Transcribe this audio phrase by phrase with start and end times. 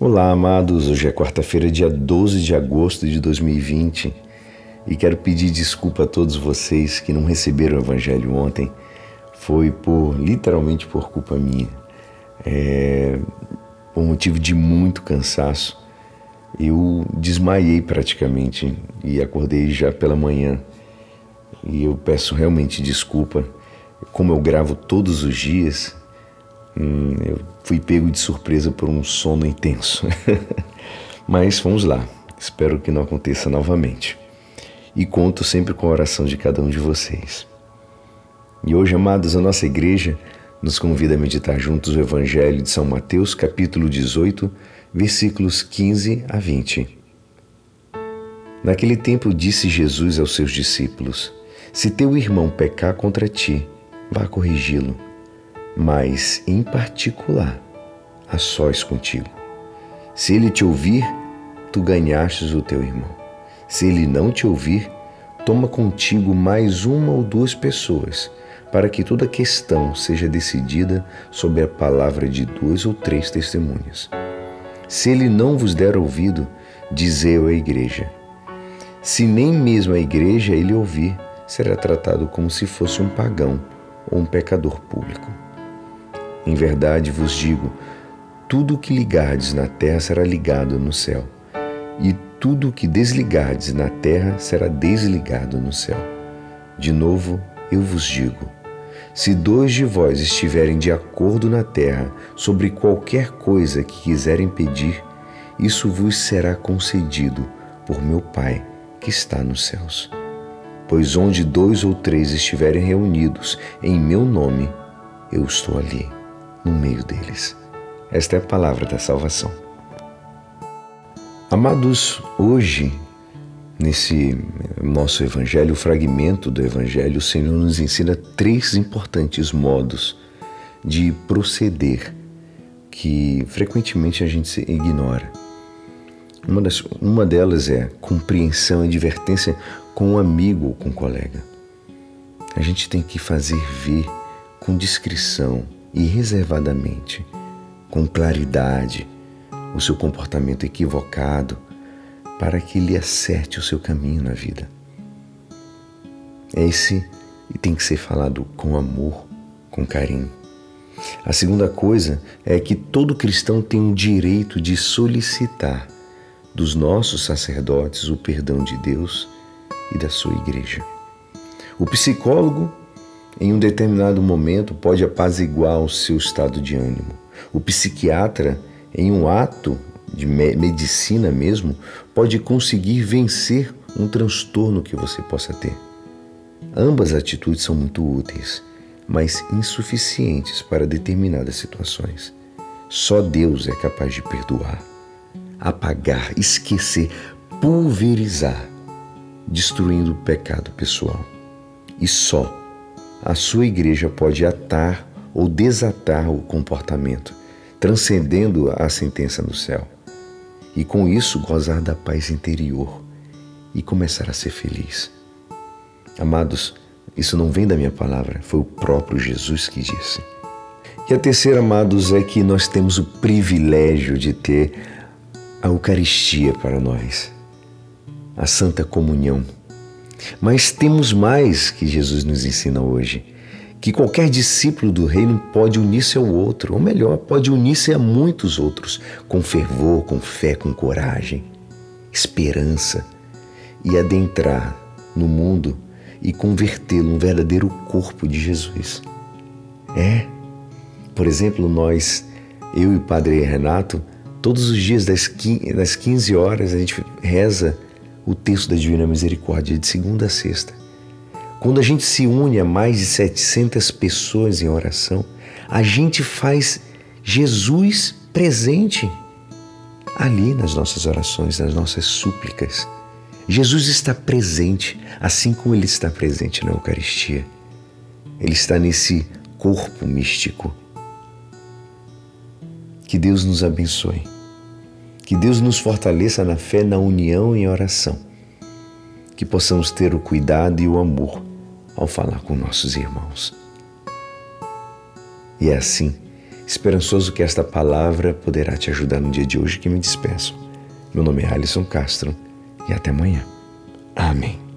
[0.00, 0.88] Olá, amados.
[0.88, 4.14] Hoje é quarta-feira, dia 12 de agosto de 2020
[4.86, 8.70] e quero pedir desculpa a todos vocês que não receberam o Evangelho ontem.
[9.34, 11.66] Foi por, literalmente, por culpa minha.
[12.46, 13.18] É,
[13.92, 15.76] por motivo de muito cansaço.
[16.60, 20.60] Eu desmaiei praticamente e acordei já pela manhã.
[21.64, 23.44] E eu peço realmente desculpa.
[24.12, 25.96] Como eu gravo todos os dias,
[26.80, 30.06] Hum, eu fui pego de surpresa por um sono intenso.
[31.26, 32.06] Mas vamos lá,
[32.38, 34.16] espero que não aconteça novamente.
[34.94, 37.46] E conto sempre com a oração de cada um de vocês.
[38.64, 40.16] E hoje, amados, a nossa igreja
[40.62, 44.50] nos convida a meditar juntos o Evangelho de São Mateus, capítulo 18,
[44.94, 46.98] versículos 15 a 20.
[48.62, 51.32] Naquele tempo disse Jesus aos seus discípulos:
[51.72, 53.68] Se teu irmão pecar contra ti,
[54.10, 55.07] vá corrigi-lo
[55.80, 57.56] mas em particular,
[58.28, 59.30] a sós contigo.
[60.12, 61.04] Se ele te ouvir,
[61.70, 63.08] tu ganhastes o teu irmão.
[63.68, 64.90] Se ele não te ouvir,
[65.46, 68.28] toma contigo mais uma ou duas pessoas,
[68.72, 74.10] para que toda questão seja decidida sob a palavra de duas ou três testemunhas.
[74.88, 76.48] Se ele não vos der ouvido,
[76.90, 78.10] dizei à igreja.
[79.00, 81.16] Se nem mesmo a igreja ele ouvir,
[81.46, 83.60] será tratado como se fosse um pagão
[84.10, 85.47] ou um pecador público.
[86.48, 87.70] Em verdade vos digo:
[88.48, 91.28] tudo o que ligardes na terra será ligado no céu,
[92.00, 95.98] e tudo o que desligardes na terra será desligado no céu.
[96.78, 97.38] De novo,
[97.70, 98.48] eu vos digo:
[99.12, 105.04] se dois de vós estiverem de acordo na terra sobre qualquer coisa que quiserem pedir,
[105.58, 107.46] isso vos será concedido
[107.84, 108.64] por meu Pai
[108.98, 110.10] que está nos céus.
[110.88, 114.66] Pois onde dois ou três estiverem reunidos em meu nome,
[115.30, 116.16] eu estou ali
[116.64, 117.56] no meio deles.
[118.10, 119.50] Esta é a palavra da salvação.
[121.50, 122.92] Amados, hoje,
[123.78, 124.38] nesse
[124.82, 130.18] nosso evangelho, fragmento do evangelho, o Senhor nos ensina três importantes modos
[130.84, 132.14] de proceder
[132.90, 135.30] que frequentemente a gente ignora.
[136.46, 139.54] Uma, das, uma delas é compreensão e advertência
[139.94, 141.42] com um amigo ou com um colega.
[142.56, 144.04] A gente tem que fazer ver
[144.58, 147.24] com discrição, e reservadamente,
[147.90, 149.06] com claridade,
[149.74, 151.58] o seu comportamento equivocado
[152.38, 154.68] para que lhe acerte o seu caminho na vida.
[156.54, 157.04] Esse
[157.60, 159.26] tem que ser falado com amor,
[159.70, 160.30] com carinho.
[161.24, 165.86] A segunda coisa é que todo cristão tem o direito de solicitar
[166.54, 169.28] dos nossos sacerdotes o perdão de Deus
[169.94, 170.84] e da sua igreja.
[171.78, 172.72] O psicólogo
[173.40, 177.16] em um determinado momento pode apaziguar o seu estado de ânimo.
[177.52, 178.58] O psiquiatra,
[178.94, 179.78] em um ato
[180.12, 181.76] de medicina mesmo,
[182.14, 185.76] pode conseguir vencer um transtorno que você possa ter.
[186.76, 188.62] Ambas atitudes são muito úteis,
[189.06, 192.34] mas insuficientes para determinadas situações.
[192.88, 194.82] Só Deus é capaz de perdoar,
[195.60, 197.10] apagar, esquecer,
[197.60, 198.68] pulverizar,
[199.46, 201.24] destruindo o pecado pessoal.
[202.00, 202.54] E só
[203.22, 207.34] a sua igreja pode atar ou desatar o comportamento,
[207.78, 209.86] transcendendo a sentença no céu.
[210.74, 213.02] E com isso gozar da paz interior
[213.74, 215.10] e começar a ser feliz.
[216.18, 216.74] Amados,
[217.16, 220.22] isso não vem da minha palavra, foi o próprio Jesus que disse.
[221.08, 224.72] E a terceira, amados, é que nós temos o privilégio de ter
[225.62, 227.32] a Eucaristia para nós,
[228.36, 229.42] a Santa Comunhão
[230.40, 233.24] mas temos mais que Jesus nos ensina hoje.
[233.80, 238.58] Que qualquer discípulo do reino pode unir-se ao outro, ou melhor, pode unir-se a muitos
[238.58, 241.44] outros, com fervor, com fé, com coragem,
[242.12, 243.06] esperança,
[243.84, 244.76] e adentrar
[245.14, 245.76] no mundo
[246.20, 249.02] e convertê-lo num verdadeiro corpo de Jesus.
[249.96, 250.26] É.
[251.14, 252.24] Por exemplo, nós,
[252.74, 254.02] eu e o Padre Renato,
[254.42, 255.28] todos os dias das
[255.96, 257.78] 15 horas a gente reza
[258.28, 260.74] o texto da Divina Misericórdia de segunda a sexta.
[261.60, 265.24] Quando a gente se une a mais de 700 pessoas em oração,
[265.66, 266.78] a gente faz
[267.24, 269.10] Jesus presente
[270.14, 272.86] ali nas nossas orações, nas nossas súplicas.
[273.48, 277.46] Jesus está presente, assim como ele está presente na Eucaristia.
[278.38, 279.26] Ele está nesse
[279.56, 280.74] corpo místico.
[283.04, 284.22] Que Deus nos abençoe.
[285.28, 288.18] Que Deus nos fortaleça na fé, na união e oração.
[289.36, 291.42] Que possamos ter o cuidado e o amor
[291.94, 293.54] ao falar com nossos irmãos.
[295.60, 296.16] E é assim
[296.66, 300.54] Esperançoso que esta palavra poderá te ajudar no dia de hoje que me despeço.
[301.12, 302.34] Meu nome é Alisson Castro
[302.88, 303.44] e até amanhã.
[304.16, 304.67] Amém.